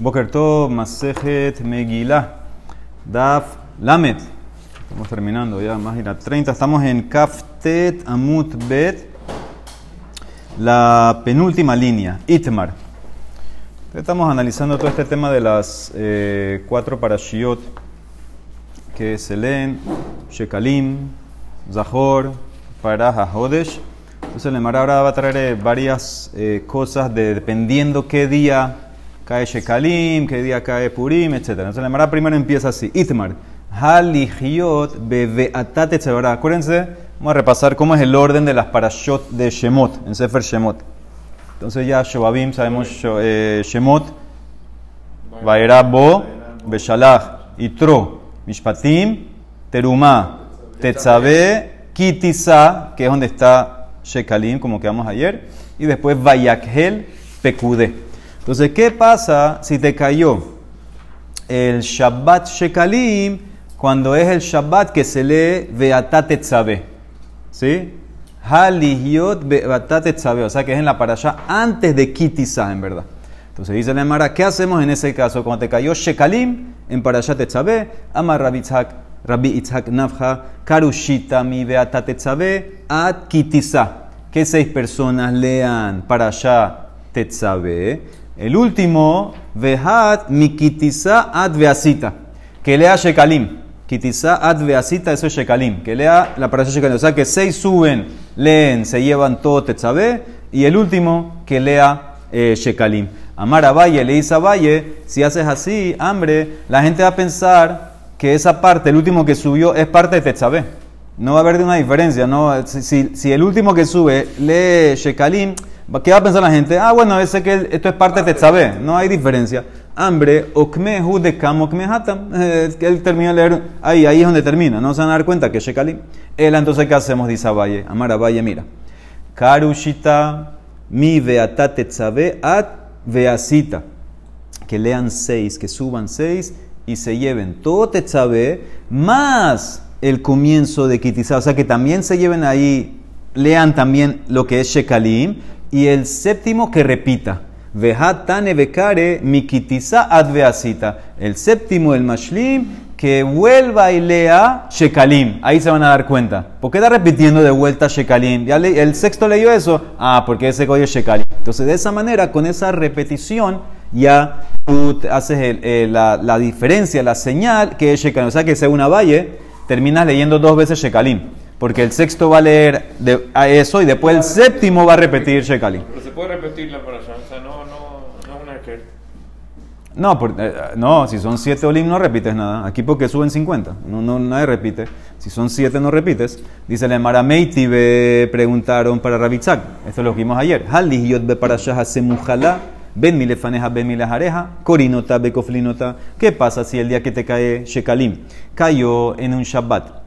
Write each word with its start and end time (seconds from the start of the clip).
Boker 0.00 0.30
Tov, 0.30 0.70
Masejet, 0.70 1.60
Megillah, 1.60 2.28
Daf, 3.04 3.56
Lamet. 3.82 4.18
Estamos 4.84 5.06
terminando 5.10 5.60
ya, 5.60 5.76
más 5.76 5.94
30. 6.18 6.52
Estamos 6.52 6.82
en 6.84 7.02
Kaftet, 7.02 8.08
Amut, 8.08 8.54
Bet, 8.66 9.10
la 10.58 11.20
penúltima 11.22 11.76
línea, 11.76 12.18
Itmar. 12.26 12.72
Estamos 13.92 14.30
analizando 14.30 14.78
todo 14.78 14.88
este 14.88 15.04
tema 15.04 15.30
de 15.30 15.42
las 15.42 15.92
eh, 15.94 16.64
cuatro 16.66 16.98
parashiot 16.98 17.60
que 18.96 19.18
se 19.18 19.36
leen, 19.36 19.80
Shekalim, 20.30 21.10
Zahor, 21.70 22.32
Parah, 22.80 23.28
Hodesh. 23.34 23.78
Entonces, 24.22 24.46
el 24.46 24.64
ahora 24.64 25.02
va 25.02 25.10
a 25.10 25.12
traer 25.12 25.36
eh, 25.36 25.54
varias 25.62 26.30
eh, 26.34 26.64
cosas 26.66 27.14
de, 27.14 27.34
dependiendo 27.34 28.08
qué 28.08 28.26
día 28.26 28.86
cae 29.30 29.46
Shekalim, 29.46 30.26
qué 30.26 30.42
día 30.42 30.60
cae 30.60 30.90
Purim, 30.90 31.34
etc. 31.34 31.50
Entonces 31.50 31.80
la 31.80 31.86
Emara 31.86 32.10
primero 32.10 32.34
empieza 32.34 32.70
así. 32.70 32.90
Itmar. 32.92 33.36
Haligiot 33.70 34.96
bebeatat 35.08 35.92
etzebara. 35.92 36.32
Acuérdense, 36.32 36.88
vamos 37.20 37.30
a 37.30 37.34
repasar 37.34 37.76
cómo 37.76 37.94
es 37.94 38.00
el 38.00 38.16
orden 38.16 38.44
de 38.44 38.54
las 38.54 38.66
parashot 38.66 39.30
de 39.30 39.48
Shemot, 39.48 40.04
en 40.04 40.16
Sefer 40.16 40.42
Shemot. 40.42 40.78
Entonces 41.52 41.86
ya 41.86 42.02
Shobabim, 42.02 42.52
sabemos 42.52 42.88
eh, 43.04 43.62
Shemot, 43.64 44.12
Vaera 45.44 45.84
Bo, 45.84 46.24
Beshalach, 46.66 47.54
Itro, 47.56 48.22
Mishpatim, 48.46 49.28
Terumá, 49.70 50.40
Tetzabe, 50.80 51.86
Kitisa, 51.92 52.94
que 52.96 53.04
es 53.04 53.10
donde 53.10 53.26
está 53.26 53.90
Shekalim, 54.02 54.58
como 54.58 54.80
quedamos 54.80 55.06
ayer, 55.06 55.46
y 55.78 55.86
después 55.86 56.20
Vayakhel, 56.20 57.06
Pekudé. 57.42 58.09
Entonces, 58.50 58.72
¿qué 58.72 58.90
pasa 58.90 59.60
si 59.62 59.78
te 59.78 59.94
cayó 59.94 60.42
el 61.46 61.82
Shabbat 61.82 62.48
Shekalim 62.48 63.38
cuando 63.76 64.16
es 64.16 64.26
el 64.26 64.40
Shabbat 64.40 64.90
que 64.90 65.04
se 65.04 65.22
lee 65.22 65.70
Beatat 65.72 66.32
Etzabe? 66.32 66.82
¿Sí? 67.52 67.94
Halihiot 68.42 69.46
Beatat 69.46 70.08
Etzabe, 70.08 70.42
o 70.42 70.50
sea 70.50 70.64
que 70.64 70.72
es 70.72 70.80
en 70.80 70.84
la 70.84 70.98
parasha 70.98 71.36
antes 71.46 71.94
de 71.94 72.12
Kitisa, 72.12 72.72
en 72.72 72.80
verdad. 72.80 73.04
Entonces 73.50 73.76
dice 73.76 73.94
la 73.94 74.02
Emara, 74.02 74.34
¿qué 74.34 74.42
hacemos 74.42 74.82
en 74.82 74.90
ese 74.90 75.14
caso? 75.14 75.44
Cuando 75.44 75.60
te 75.60 75.68
cayó 75.68 75.94
Shekalim 75.94 76.74
en 76.88 77.02
parasha 77.04 77.36
Tetzabe, 77.36 77.88
Amar 78.12 78.42
Rabbi 78.42 78.58
Itzhak, 78.58 78.94
Rabbi 79.26 79.50
Itzhak 79.50 79.86
Nafja, 79.90 80.42
Karushita 80.64 81.44
mi 81.44 81.64
Beatat 81.64 82.08
Etzabe, 82.08 82.82
Ad 82.88 83.28
Kitisa. 83.28 84.08
¿Qué 84.32 84.44
seis 84.44 84.66
personas 84.66 85.32
lean 85.34 86.02
parasha 86.02 86.88
Tetzabe? 87.12 88.18
El 88.40 88.56
último, 88.56 89.34
Vehat 89.54 90.30
Mikitisa 90.30 91.30
ad 91.30 91.50
Veasita, 91.50 92.14
que 92.62 92.78
lea 92.78 92.96
Shekalim. 92.96 93.58
Kitisa 93.86 94.36
ad 94.36 94.64
Veasita, 94.64 95.12
eso 95.12 95.26
es 95.26 95.34
Shekalim. 95.34 95.82
Que 95.82 95.94
lea 95.94 96.32
la 96.38 96.50
parasha 96.50 96.70
Shekalim. 96.70 96.96
O 96.96 96.98
sea 96.98 97.14
que 97.14 97.26
seis 97.26 97.56
suben, 97.56 98.06
leen, 98.36 98.86
se 98.86 99.02
llevan 99.02 99.42
todo 99.42 99.62
Tetzabe. 99.62 100.22
Y 100.52 100.64
el 100.64 100.78
último, 100.78 101.42
que 101.44 101.60
lea 101.60 102.14
eh, 102.32 102.54
Shekalim. 102.56 103.08
Amar 103.36 103.66
a 103.66 103.72
Valle, 103.72 104.02
le 104.02 104.14
dice 104.14 104.32
a 104.32 104.38
Valle, 104.38 105.02
si 105.04 105.22
haces 105.22 105.46
así, 105.46 105.94
hambre, 105.98 106.60
la 106.70 106.82
gente 106.82 107.02
va 107.02 107.10
a 107.10 107.16
pensar 107.16 107.92
que 108.16 108.32
esa 108.34 108.62
parte, 108.62 108.88
el 108.88 108.96
último 108.96 109.26
que 109.26 109.34
subió, 109.34 109.74
es 109.74 109.86
parte 109.86 110.16
de 110.16 110.22
Tetzabe. 110.22 110.64
No 111.18 111.34
va 111.34 111.40
a 111.40 111.42
haber 111.42 111.60
una 111.60 111.74
diferencia. 111.74 112.26
¿no? 112.26 112.66
Si, 112.66 113.10
si 113.14 113.32
el 113.32 113.42
último 113.42 113.74
que 113.74 113.84
sube 113.84 114.28
lee 114.38 114.96
Shekalim, 114.96 115.54
¿Qué 115.98 116.12
va 116.12 116.18
a 116.18 116.22
pensar 116.22 116.40
la 116.40 116.52
gente? 116.52 116.78
Ah, 116.78 116.92
bueno, 116.92 117.18
ese 117.18 117.42
que 117.42 117.68
esto 117.72 117.88
es 117.88 117.94
parte 117.96 118.22
de 118.22 118.32
Tetzabé, 118.32 118.78
no 118.80 118.96
hay 118.96 119.08
diferencia. 119.08 119.64
Hambre, 119.96 120.46
okmehu 120.54 121.18
de 121.18 121.36
kam 121.36 121.62
okmehatam. 121.62 122.30
Eh, 122.40 122.76
él 122.80 123.02
termina 123.02 123.34
de 123.34 123.34
leer, 123.34 123.62
ahí, 123.82 124.06
ahí 124.06 124.20
es 124.20 124.24
donde 124.24 124.40
termina, 124.40 124.80
no 124.80 124.94
se 124.94 125.00
van 125.00 125.10
a 125.10 125.12
dar 125.14 125.24
cuenta 125.24 125.50
que 125.50 125.58
Shekali. 125.58 125.98
Él 126.36 126.54
entonces, 126.54 126.86
¿qué 126.86 126.94
hacemos? 126.94 127.26
Dice 127.26 127.50
Valle, 127.50 127.84
Amar 127.88 128.12
a 128.12 128.16
Valle, 128.16 128.40
mira. 128.40 128.64
Karushita 129.34 130.52
mi 130.88 131.18
veata 131.18 131.74
tetzabe 131.74 132.38
at 132.40 132.68
veasita. 133.04 133.82
Que 134.68 134.78
lean 134.78 135.10
seis, 135.10 135.58
que 135.58 135.66
suban 135.66 136.08
seis 136.08 136.54
y 136.86 136.94
se 136.94 137.18
lleven 137.18 137.54
todo 137.62 137.88
tetzabe 137.88 138.64
más 138.88 139.82
el 140.00 140.22
comienzo 140.22 140.86
de 140.86 141.00
Kitizá. 141.00 141.38
O 141.38 141.42
sea, 141.42 141.56
que 141.56 141.64
también 141.64 142.04
se 142.04 142.16
lleven 142.16 142.44
ahí, 142.44 143.00
lean 143.34 143.74
también 143.74 144.22
lo 144.28 144.46
que 144.46 144.60
es 144.60 144.68
Shekalim 144.68 145.36
y 145.70 145.86
el 145.86 146.06
séptimo 146.06 146.70
que 146.70 146.82
repita. 146.82 147.42
Vehatane 147.72 148.54
bekare 148.54 149.20
mikitiza 149.22 150.02
adveasita. 150.10 150.98
El 151.18 151.36
séptimo, 151.36 151.94
el 151.94 152.02
mashlim, 152.02 152.66
que 152.96 153.22
vuelva 153.22 153.92
y 153.92 154.00
lea 154.00 154.66
Shekalim. 154.70 155.38
Ahí 155.42 155.60
se 155.60 155.70
van 155.70 155.82
a 155.82 155.88
dar 155.88 156.06
cuenta. 156.06 156.44
¿Por 156.60 156.70
qué 156.70 156.78
está 156.78 156.90
repitiendo 156.90 157.42
de 157.42 157.50
vuelta 157.50 157.86
Shekalim? 157.86 158.46
¿Ya 158.46 158.56
el 158.56 158.94
sexto 158.94 159.28
leyó 159.28 159.52
eso? 159.52 159.94
Ah, 159.98 160.24
porque 160.26 160.48
ese 160.48 160.66
coño 160.66 160.84
es 160.84 160.90
Shekalim. 160.90 161.24
Entonces, 161.38 161.66
de 161.66 161.74
esa 161.74 161.92
manera, 161.92 162.32
con 162.32 162.44
esa 162.44 162.72
repetición, 162.72 163.60
ya 163.92 164.42
tú 164.64 165.00
haces 165.10 165.58
la, 165.90 166.18
la, 166.20 166.38
diferencia, 166.38 167.02
la 167.02 167.14
señal 167.14 167.76
que 167.76 167.92
es 167.92 168.00
Shekalim. 168.00 168.28
O 168.28 168.32
sea, 168.32 168.44
que 168.44 168.56
según 168.56 168.80
valle, 168.80 169.38
terminas 169.68 170.04
leyendo 170.06 170.40
dos 170.40 170.56
veces 170.56 170.78
Shekalim 170.80 171.39
porque 171.60 171.82
el 171.82 171.92
sexto 171.92 172.30
va 172.30 172.38
a 172.38 172.40
leer 172.40 172.86
de, 172.98 173.28
a 173.34 173.46
eso 173.46 173.82
y 173.82 173.84
después 173.84 174.16
el 174.16 174.22
séptimo 174.22 174.86
va 174.86 174.94
a 174.94 174.96
repetir 174.96 175.42
Shekali. 175.42 175.82
Pero 175.90 176.00
se 176.00 176.10
puede 176.10 176.28
repetir 176.28 176.72
la 176.72 176.82
parasha, 176.82 177.12
o 177.22 177.28
sea, 177.28 177.38
no, 177.40 177.66
no, 177.66 178.00
no 178.26 178.36
es 178.36 178.42
una 178.42 178.60
que... 178.62 178.80
No, 179.94 180.18
eh, 180.38 180.54
no, 180.76 181.06
si 181.06 181.18
son 181.18 181.36
siete 181.36 181.66
olim 181.66 181.86
no 181.86 181.98
repites 181.98 182.34
nada. 182.34 182.66
Aquí 182.66 182.82
porque 182.82 183.08
suben 183.08 183.30
50, 183.30 183.76
no, 183.86 184.00
no, 184.00 184.18
nadie 184.18 184.46
repite. 184.46 184.86
Si 185.18 185.28
son 185.28 185.50
siete 185.50 185.78
no 185.78 185.90
repites. 185.90 186.42
Dice 186.66 186.88
la 186.88 186.98
Marameiti, 186.98 187.66
preguntaron 188.32 188.98
para 188.98 189.18
Rabitzak. 189.18 189.60
Esto 189.86 190.00
es 190.00 190.04
lo 190.04 190.14
vimos 190.14 190.38
ayer. 190.38 190.64
Halih 190.70 191.08
yot 191.08 191.26
be 191.26 191.36
parashah 191.36 191.84
semujalá. 191.84 192.58
Ben 192.94 193.18
milefaneja, 193.18 193.68
ben 193.68 193.86
milejareja, 193.86 194.50
corinota, 194.64 195.18
bekoflinota. 195.18 195.96
¿Qué 196.18 196.32
pasa 196.32 196.64
si 196.64 196.78
el 196.78 196.88
día 196.88 197.02
que 197.02 197.12
te 197.12 197.24
cae 197.24 197.64
Shekalim 197.66 198.20
cayó 198.54 199.18
en 199.18 199.34
un 199.34 199.42
Shabbat? 199.42 199.99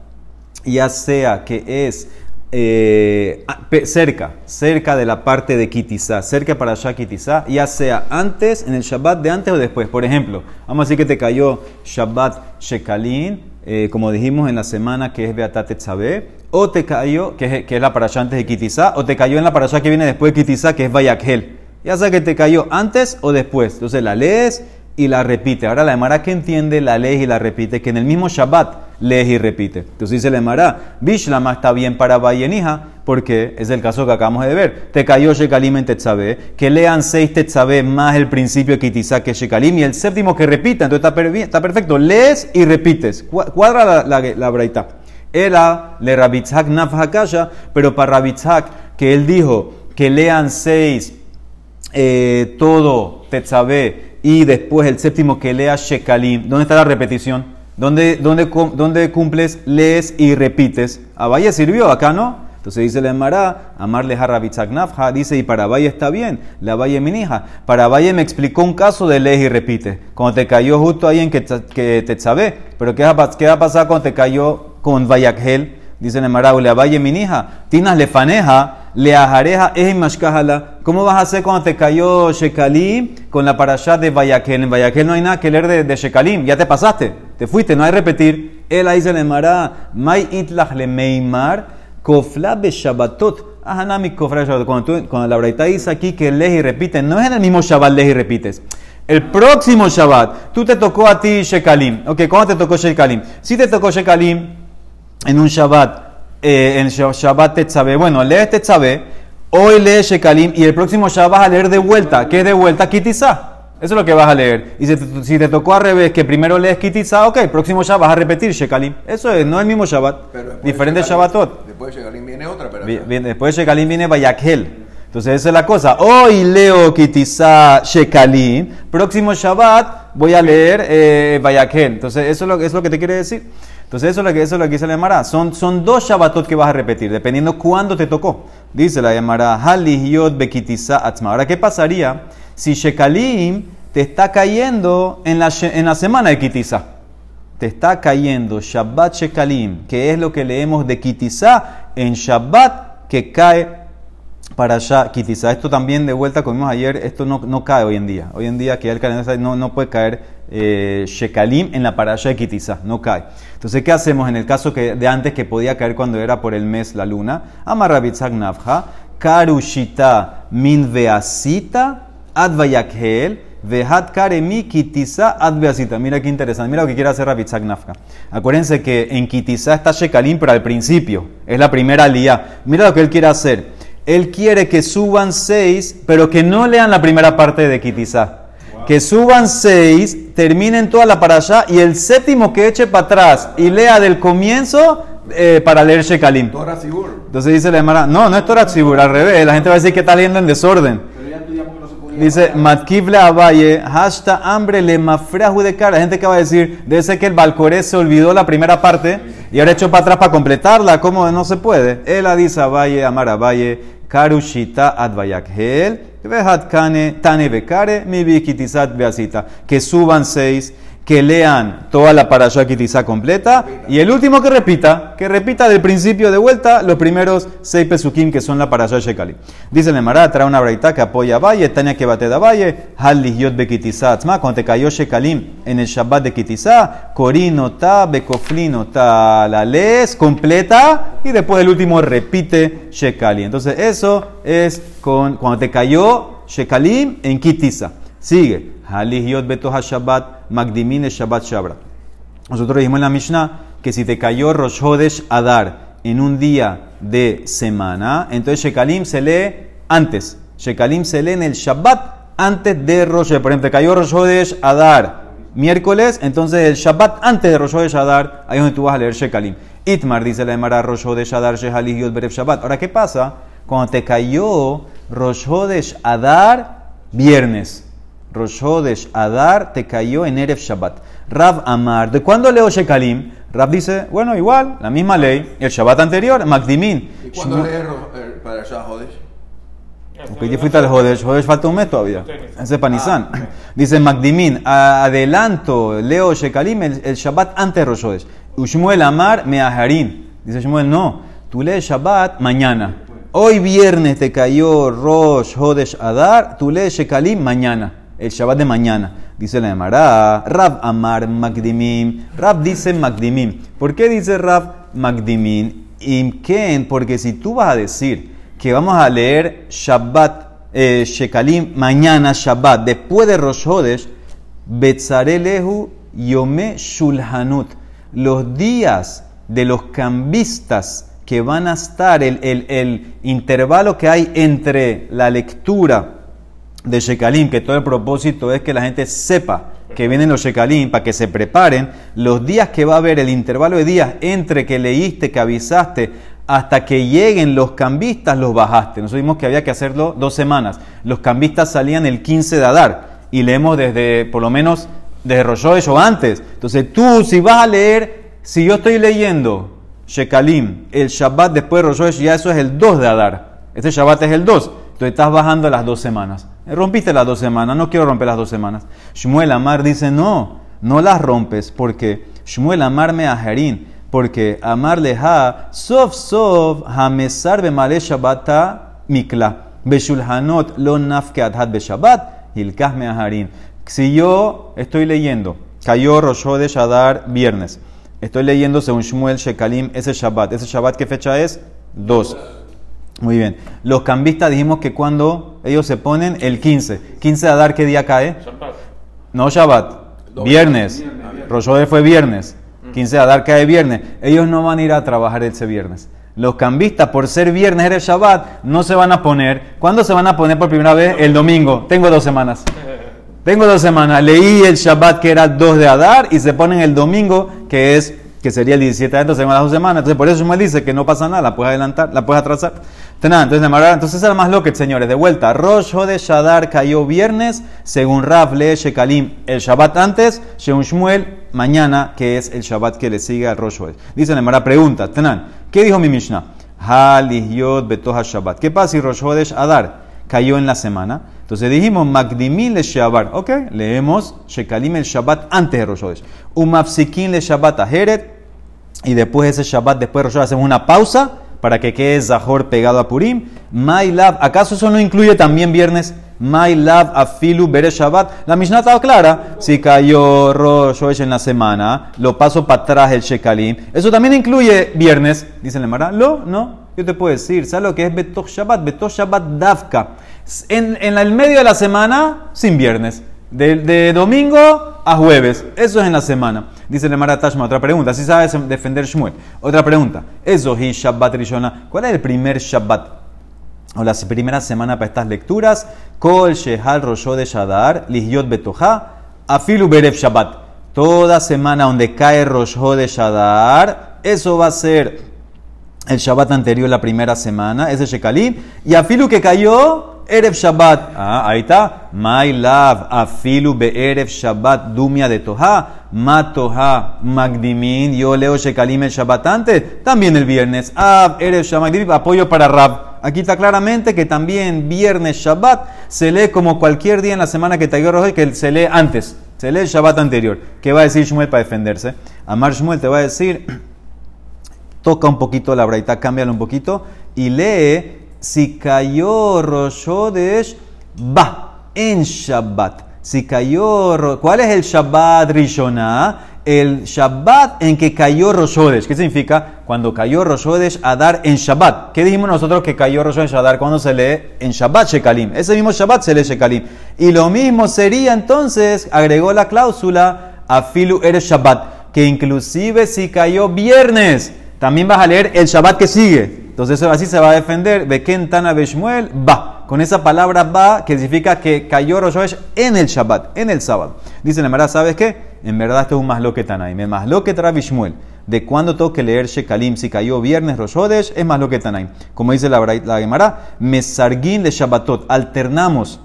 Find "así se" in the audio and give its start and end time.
557.04-557.38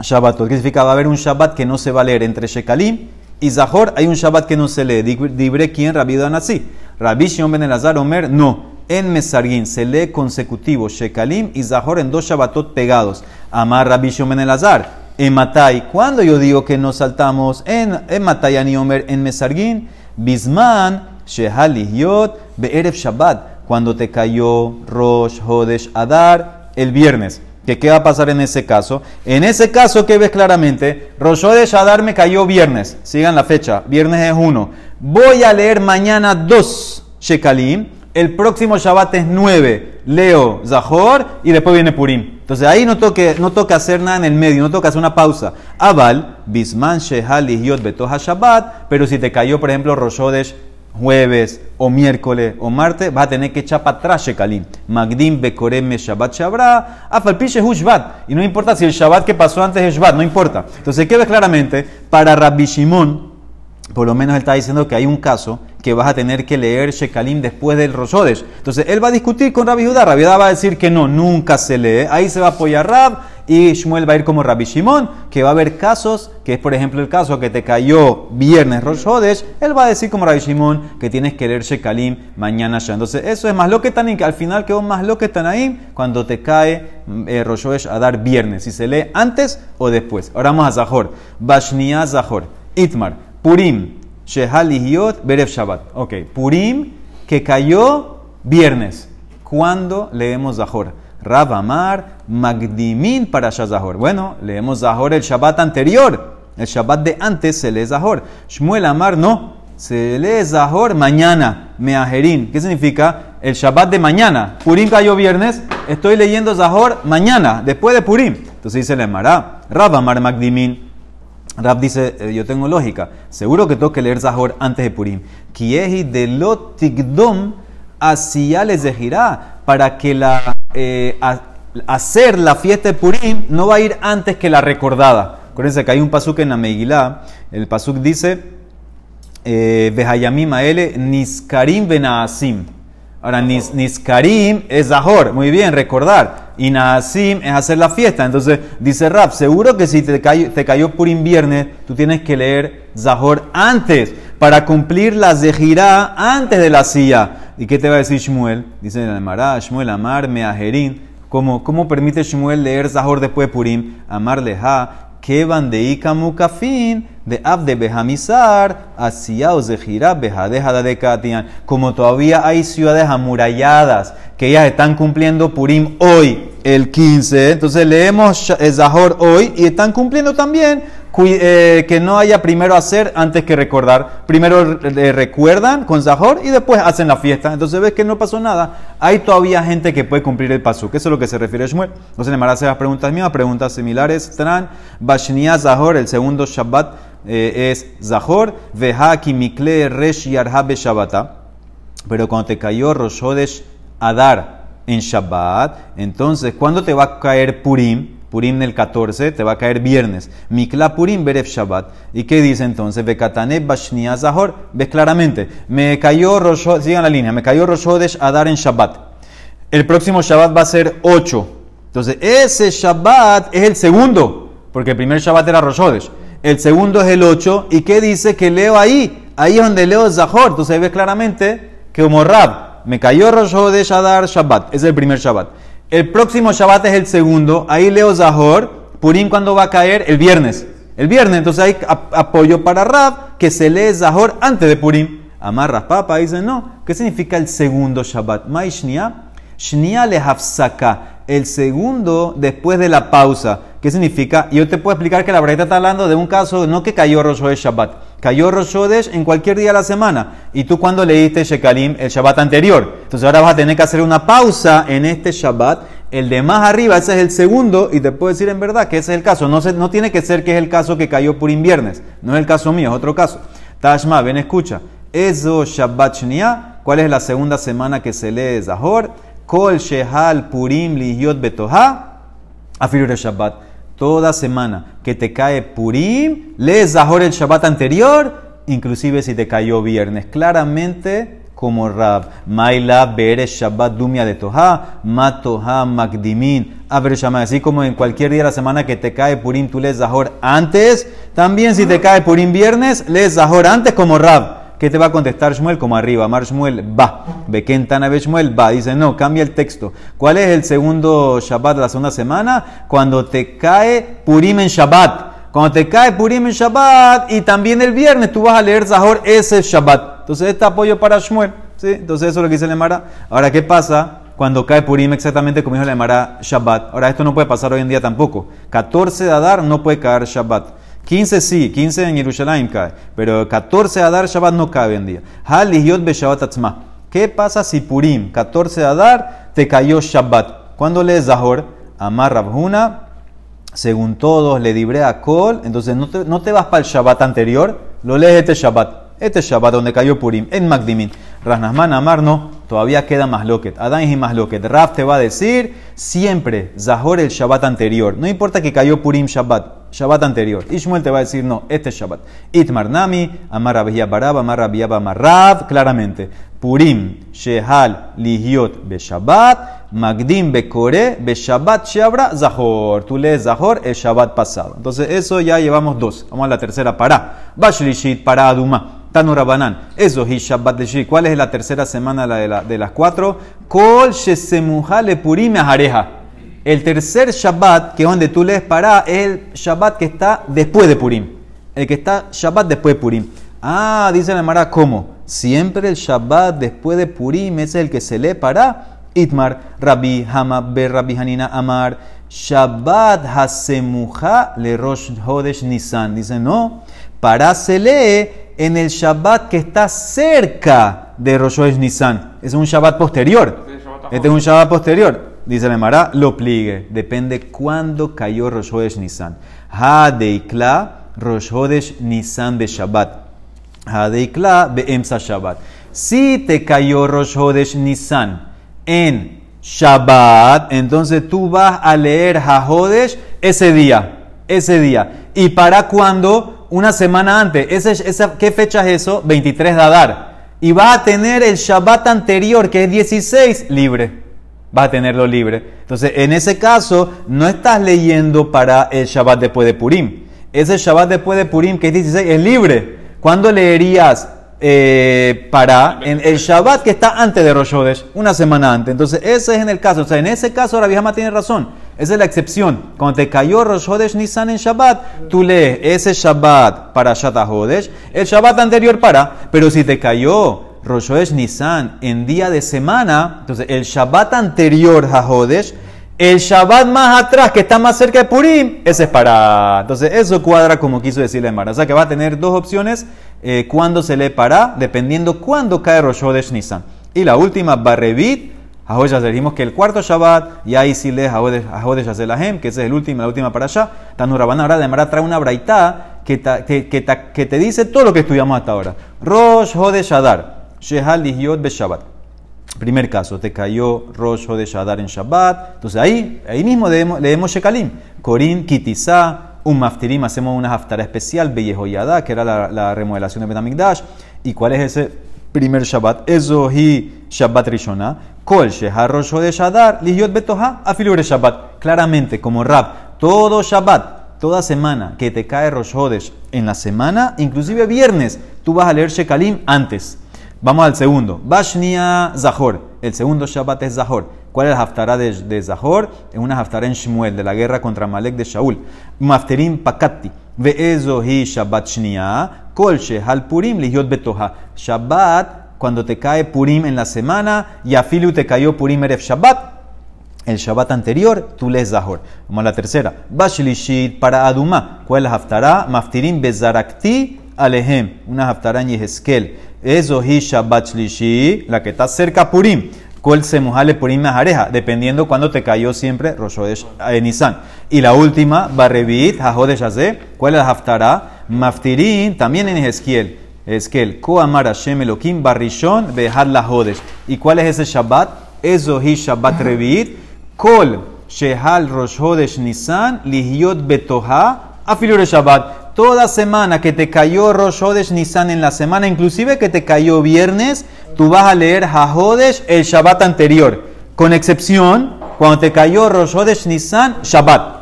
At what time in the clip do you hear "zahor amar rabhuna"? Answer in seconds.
341.26-343.02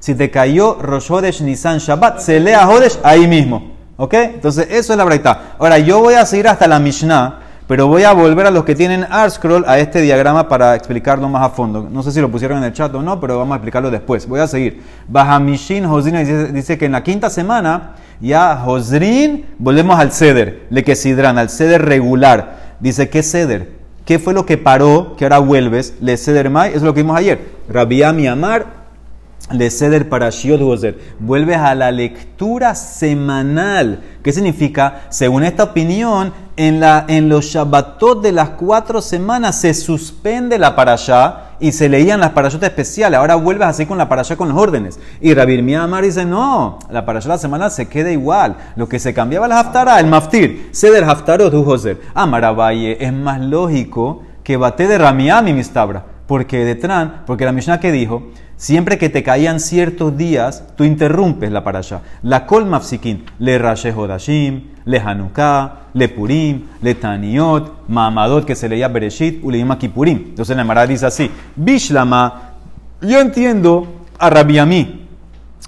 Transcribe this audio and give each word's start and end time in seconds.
Si 0.00 0.14
te 0.14 0.30
cayó 0.30 0.78
Rosh 0.80 1.10
Hodesh 1.10 1.42
Nisan 1.42 1.78
Shabbat, 1.78 2.20
se 2.20 2.40
lee 2.40 2.52
Hahodesh 2.52 2.98
ahí 3.02 3.28
mismo. 3.28 3.76
¿Ok? 3.98 4.14
Entonces, 4.14 4.68
eso 4.70 4.94
es 4.94 4.96
la 4.96 5.04
verdad. 5.04 5.38
Ahora, 5.58 5.78
yo 5.78 6.00
voy 6.00 6.14
a 6.14 6.24
seguir 6.24 6.48
hasta 6.48 6.66
la 6.66 6.78
Mishnah 6.78 7.40
pero 7.68 7.86
voy 7.86 8.02
a 8.04 8.14
volver 8.14 8.46
a 8.46 8.50
los 8.50 8.64
que 8.64 8.74
tienen 8.74 9.06
scroll 9.28 9.62
a 9.66 9.78
este 9.78 10.00
diagrama 10.00 10.48
para 10.48 10.74
explicarlo 10.74 11.28
más 11.28 11.42
a 11.42 11.50
fondo. 11.50 11.86
No 11.92 12.02
sé 12.02 12.10
si 12.12 12.20
lo 12.20 12.30
pusieron 12.30 12.56
en 12.58 12.64
el 12.64 12.72
chat 12.72 12.94
o 12.94 13.02
no, 13.02 13.20
pero 13.20 13.36
vamos 13.36 13.52
a 13.52 13.56
explicarlo 13.56 13.90
después. 13.90 14.26
Voy 14.26 14.40
a 14.40 14.46
seguir. 14.46 14.82
Bahamishin 15.06 15.84
Hosrin 15.84 16.54
dice, 16.54 16.78
que 16.78 16.86
en 16.86 16.92
la 16.92 17.02
quinta 17.02 17.28
semana 17.28 17.92
ya 18.22 18.64
Hosrin 18.66 19.44
volvemos 19.58 20.00
al 20.00 20.12
ceder, 20.12 20.66
le 20.70 20.82
que 20.82 20.96
sidran, 20.96 21.36
al 21.36 21.50
ceder 21.50 21.84
regular. 21.84 22.56
Dice, 22.80 23.10
¿qué 23.10 23.22
ceder? 23.22 23.76
¿Qué 24.06 24.18
fue 24.18 24.32
lo 24.32 24.46
que 24.46 24.56
paró 24.56 25.14
que 25.18 25.26
ahora 25.26 25.38
vuelves? 25.38 25.92
Le 26.00 26.16
ceder 26.16 26.48
mai, 26.48 26.72
es 26.72 26.80
lo 26.80 26.94
que 26.94 27.02
vimos 27.02 27.18
ayer. 27.18 27.50
Rabiami 27.68 28.28
Amar, 28.28 28.77
le 29.50 29.70
ceder 29.70 30.08
para 30.08 30.30
Shiot 30.30 30.60
Gozer. 30.60 30.98
Vuelves 31.18 31.56
a 31.56 31.74
la 31.74 31.90
lectura 31.90 32.74
semanal. 32.74 34.00
¿Qué 34.22 34.32
significa? 34.32 35.02
Según 35.08 35.44
esta 35.44 35.64
opinión, 35.64 36.32
en, 36.56 36.80
la, 36.80 37.04
en 37.08 37.28
los 37.28 37.46
Shabbatot 37.46 38.20
de 38.20 38.32
las 38.32 38.50
cuatro 38.50 39.00
semanas 39.00 39.60
se 39.60 39.72
suspende 39.74 40.58
la 40.58 40.74
parashá 40.74 41.52
y 41.60 41.72
se 41.72 41.88
leían 41.88 42.20
las 42.20 42.30
parashot 42.30 42.62
especiales. 42.62 43.18
Ahora 43.18 43.36
vuelves 43.36 43.68
así 43.68 43.86
con 43.86 43.96
la 43.96 44.08
parashá 44.08 44.36
con 44.36 44.48
los 44.48 44.58
órdenes. 44.58 44.98
Y 45.20 45.34
Rabir 45.34 45.62
Miamar 45.62 46.04
dice, 46.04 46.24
no, 46.24 46.78
la 46.90 47.06
parashá 47.06 47.28
de 47.28 47.34
la 47.34 47.38
semana 47.38 47.70
se 47.70 47.88
queda 47.88 48.10
igual. 48.10 48.56
Lo 48.76 48.88
que 48.88 48.98
se 48.98 49.14
cambiaba 49.14 49.48
la 49.48 49.60
haftará, 49.60 50.00
el 50.00 50.06
maftir. 50.06 50.70
Ceder 50.72 51.04
haftarot 51.04 51.52
du 51.52 51.64
Joser. 51.64 52.00
Ah, 52.14 52.28
es 52.72 53.12
más 53.12 53.40
lógico 53.40 54.22
que 54.42 54.56
bate 54.56 54.88
de 54.88 54.98
Ramiami 54.98 55.52
mistabra. 55.52 56.04
Porque 56.26 56.64
de 56.64 56.74
Tran, 56.74 57.22
porque 57.26 57.46
la 57.46 57.52
Mishnah 57.52 57.80
que 57.80 57.90
dijo, 57.90 58.24
Siempre 58.58 58.98
que 58.98 59.08
te 59.08 59.22
caían 59.22 59.60
ciertos 59.60 60.16
días, 60.16 60.64
tú 60.74 60.82
interrumpes 60.82 61.52
la 61.52 61.62
parasha. 61.62 62.02
La 62.22 62.44
kol 62.44 62.66
mafsikin, 62.66 63.24
le 63.38 63.56
rashe 63.56 63.92
hodashim, 63.92 64.64
le 64.84 64.98
hanukkah, 64.98 65.90
le 65.94 66.08
purim, 66.08 66.64
le 66.82 66.96
taniot, 66.96 67.86
mamadot 67.86 68.44
que 68.44 68.56
se 68.56 68.68
leía 68.68 68.88
bereshit, 68.88 69.44
uleima 69.44 69.78
kipurim. 69.78 70.30
Entonces 70.30 70.56
la 70.56 70.64
Mara 70.64 70.88
dice 70.88 71.06
así, 71.06 71.30
bishlama, 71.54 72.54
yo 73.00 73.20
entiendo 73.20 73.86
a 74.18 74.28
Rabiami, 74.28 75.06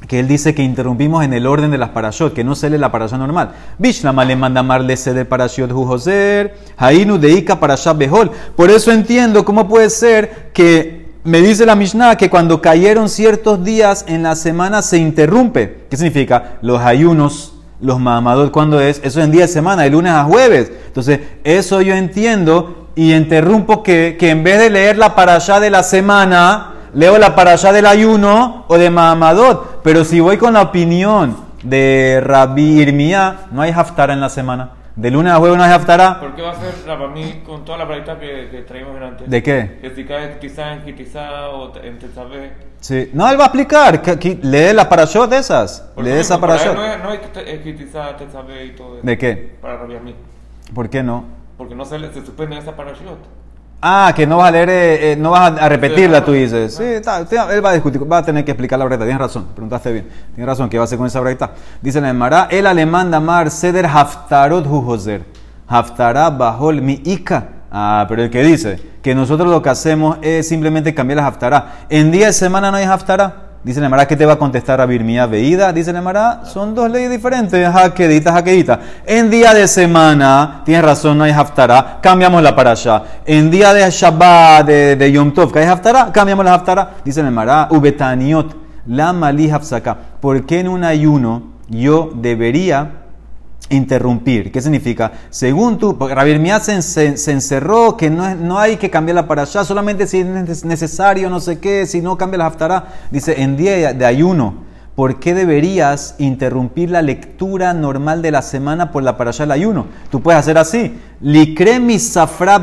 que 0.09 0.19
él 0.19 0.27
dice 0.27 0.53
que 0.53 0.65
interrumpimos 0.65 1.23
en 1.25 1.33
el 1.33 1.47
orden 1.47 1.71
de 1.71 1.79
las 1.79 1.91
parashot, 1.91 2.35
que 2.35 2.43
no 2.43 2.57
se 2.57 2.71
lee 2.71 2.79
la 2.79 2.91
parasha 2.91 3.17
normal. 3.17 3.53
Bishlama 3.79 4.25
le 4.25 4.35
manda 4.35 4.65
marle 4.65 4.97
de 4.97 5.25
parashot 5.25 5.71
jujoser, 5.71 6.57
hainu 6.77 7.19
deika 7.19 7.61
parasha 7.61 7.93
behol. 7.93 8.33
Por 8.57 8.69
eso 8.69 8.91
entiendo 8.91 9.45
cómo 9.45 9.69
puede 9.69 9.91
ser 9.91 10.51
que 10.53 11.00
me 11.25 11.43
dice 11.43 11.67
la 11.67 11.75
Mishnah 11.75 12.17
que 12.17 12.31
cuando 12.31 12.63
cayeron 12.63 13.09
ciertos 13.09 13.63
días 13.63 14.05
en 14.09 14.23
la 14.23 14.35
semana 14.35 14.83
se 14.83 14.99
interrumpe. 14.99 15.87
¿Qué 15.91 15.97
significa? 15.97 16.59
Los 16.63 16.81
ayunos, 16.81 17.55
los 17.81 18.01
mamadot, 18.01 18.51
¿cuándo 18.51 18.81
es? 18.81 19.01
Eso 19.05 19.21
es 19.21 19.27
en 19.27 19.33
día 19.33 19.43
de 19.43 19.49
semana, 19.49 19.83
de 19.83 19.91
lunes 19.91 20.13
a 20.13 20.25
jueves. 20.25 20.73
Entonces, 20.87 21.21
eso 21.45 21.83
yo 21.83 21.95
entiendo 21.95 22.89
y 22.95 23.13
interrumpo 23.13 23.83
que, 23.83 24.17
que 24.19 24.31
en 24.31 24.43
vez 24.43 24.59
de 24.59 24.71
leer 24.71 24.97
la 24.97 25.07
allá 25.17 25.61
de 25.61 25.71
la 25.71 25.83
semana, 25.83 26.75
leo 26.95 27.19
la 27.19 27.29
allá 27.29 27.73
del 27.73 27.87
ayuno 27.87 28.65
o 28.69 28.79
de 28.79 28.89
mamadot. 28.89 29.83
Pero 29.83 30.05
si 30.05 30.21
voy 30.21 30.39
con 30.39 30.55
la 30.55 30.63
opinión 30.63 31.37
de 31.63 32.23
Rabbi 32.25 32.81
Irmía, 32.81 33.41
no 33.53 33.61
hay 33.61 33.73
haftar 33.73 34.11
en 34.11 34.21
la 34.21 34.31
semana. 34.31 34.80
De 34.97 35.11
lunes 35.11 35.33
a 35.33 35.37
jueves 35.37 35.57
no 35.57 35.63
hay 35.65 35.73
haftará. 35.73 36.19
¿Por 36.21 36.35
qué 36.35 36.43
va 36.43 36.51
a 36.51 36.55
ser 36.61 36.75
para 36.85 37.09
mí 37.09 37.43
con 37.47 37.65
toda 37.65 37.79
la 37.79 37.87
paleta 37.89 38.19
que, 38.19 38.49
que 38.51 38.63
traímos 38.63 39.01
antes? 39.01 39.29
¿De 39.31 39.43
qué? 39.43 39.79
Que 39.81 39.91
si 39.95 40.05
cae 40.05 40.39
quizá 40.39 40.73
en 40.75 40.95
quizá 40.95 41.49
o 41.51 41.73
en 41.83 41.99
Tetzabé. 41.99 42.53
Sí. 42.81 43.11
No, 43.13 43.29
él 43.31 43.39
va 43.39 43.45
a 43.45 43.47
explicar. 43.47 44.03
que- 44.03 44.19
que- 44.19 44.39
lee 44.43 44.73
la 44.75 44.89
parashot 44.89 45.29
de 45.31 45.39
esas. 45.39 45.91
Lee 45.97 46.11
eso 46.11 46.21
esa 46.21 46.41
parashot. 46.41 46.75
No, 46.75 46.99
no 46.99 47.11
hay 47.11 47.19
que 47.19 47.29
te- 47.29 47.55
escritizar, 47.55 48.17
te 48.17 48.31
sabe 48.31 48.65
y 48.67 48.71
todo 48.73 48.97
eso. 48.99 49.07
¿De 49.07 49.17
qué? 49.19 49.57
Para 49.61 49.77
Rabbi. 49.77 50.15
¿Por 50.75 50.89
qué 50.91 51.03
no? 51.03 51.25
Porque 51.57 51.75
no 51.75 51.85
se, 51.85 51.99
se 52.13 52.25
suspende 52.25 52.57
esa 52.59 52.75
parashot. 52.77 53.19
Ah, 53.83 54.13
que 54.15 54.27
no 54.27 54.37
vas 54.37 54.49
a 54.49 54.51
leer, 54.51 54.69
eh, 54.69 55.13
eh, 55.13 55.17
no 55.17 55.31
vas 55.31 55.59
a, 55.59 55.69
repetirla, 55.69 56.23
tú 56.23 56.33
dices. 56.33 56.75
Sí, 56.75 56.83
está, 56.85 57.21
él 57.51 57.65
va 57.65 57.71
a 57.71 57.73
discutir, 57.73 58.01
va 58.11 58.19
a 58.19 58.23
tener 58.23 58.45
que 58.45 58.51
explicar 58.51 58.79
la 58.79 58.85
breita. 58.85 59.05
Tienes 59.05 59.21
razón, 59.21 59.47
preguntaste 59.55 59.91
bien. 59.91 60.07
Tienes 60.35 60.47
razón, 60.47 60.69
¿qué 60.69 60.77
va 60.77 60.83
a 60.83 60.85
hacer 60.85 60.99
con 60.99 61.07
esa 61.07 61.21
breita? 61.21 61.53
Dice 61.81 61.99
la 62.01 62.11
Emara, 62.11 62.49
el 62.51 62.67
alemán 62.67 63.11
damar 63.11 63.51
seder 63.51 63.87
haftarot 63.87 64.67
hujoser. 64.67 65.25
Haftará 65.67 66.29
bajol 66.29 66.83
mi 66.83 67.01
ika. 67.05 67.49
Ah, 67.73 68.05
pero 68.09 68.23
el 68.23 68.31
que 68.31 68.43
dice 68.43 68.81
que 69.01 69.15
nosotros 69.15 69.49
lo 69.49 69.63
que 69.63 69.71
hacemos 69.71 70.19
es 70.21 70.47
simplemente 70.47 70.93
cambiar 70.95 71.19
la 71.19 71.27
haftará. 71.29 71.87
En 71.89 72.11
día 72.11 72.27
de 72.27 72.33
semana 72.35 72.71
no 72.71 72.77
hay 72.77 72.85
haftará. 72.85 73.50
Dice 73.63 73.79
la 73.79 73.87
Emara, 73.87 74.09
¿qué 74.09 74.17
te 74.17 74.25
va 74.25 74.33
a 74.33 74.39
contestar 74.39 74.81
a 74.81 74.87
Birmía 74.87 75.27
Veída? 75.27 75.71
Dice 75.71 75.93
la 75.93 75.99
Emara, 75.99 76.47
son 76.47 76.75
dos 76.75 76.91
leyes 76.91 77.11
diferentes, 77.11 77.71
jaquedita, 77.71 78.33
jaquedita. 78.33 78.81
En 79.05 79.29
día 79.29 79.53
de 79.53 79.69
semana, 79.69 80.63
tienes 80.65 80.83
razón, 80.83 81.19
no 81.19 81.25
hay 81.25 81.33
haftará, 81.33 81.99
cambiamos 82.01 82.43
la 82.43 82.57
para 82.57 82.71
allá. 82.71 83.03
En 83.27 83.51
día 83.51 83.75
de 83.75 83.91
Shabbat, 83.91 84.67
de, 84.67 84.97
de 84.97 85.13
Yom 85.13 85.35
Tov, 85.35 85.53
que 85.53 85.59
hay 85.59 85.67
haftará, 85.67 86.11
cambiamos 86.11 86.43
la 86.43 86.55
haftará. 86.55 86.91
Dice 87.05 87.21
la 87.21 87.29
Emara, 87.29 87.69
ubetaniot, 87.71 88.57
la 88.87 89.13
malí. 89.13 89.53
¿Por 90.21 90.47
qué 90.47 90.61
en 90.61 90.69
un 90.69 90.83
ayuno 90.83 91.43
yo 91.69 92.11
debería 92.15 93.00
interrumpir. 93.69 94.51
¿Qué 94.51 94.61
significa? 94.61 95.13
Según 95.31 95.79
tú, 95.79 95.97
Rabbi 95.99 96.33
Ermías 96.33 96.65
se, 96.65 96.83
se- 96.83 97.31
encerró 97.31 97.97
que 97.97 98.11
no, 98.11 98.35
no 98.35 98.59
hay 98.59 98.77
que 98.77 98.91
cambiarla 98.91 99.29
para 99.29 99.43
allá, 99.43 99.63
solamente 99.65 100.07
si 100.07 100.21
es 100.21 100.65
necesario, 100.65 101.31
no 101.31 101.39
sé 101.41 101.59
qué, 101.61 101.87
si 101.87 102.01
no 102.01 102.17
cambia 102.17 102.39
la 102.39 102.47
haftará. 102.47 102.87
Dice, 103.11 103.43
en 103.43 103.57
día 103.57 103.93
de 103.93 104.07
ayuno, 104.07 104.69
¿por 104.97 105.21
qué 105.21 105.35
deberías 105.35 106.17
interrumpir 106.19 106.91
la 106.91 107.01
lectura 107.01 107.73
normal 107.73 108.23
de 108.23 108.33
la 108.33 108.43
semana 108.43 108.91
por 108.91 109.05
la 109.05 109.17
para 109.17 109.31
del 109.45 109.53
ayuno? 109.53 109.87
Tú 110.11 110.21
puedes 110.21 110.41
hacer 110.41 110.59
así. 110.59 110.99
Licre 111.21 111.79
mi 111.79 111.99
safra 112.01 112.59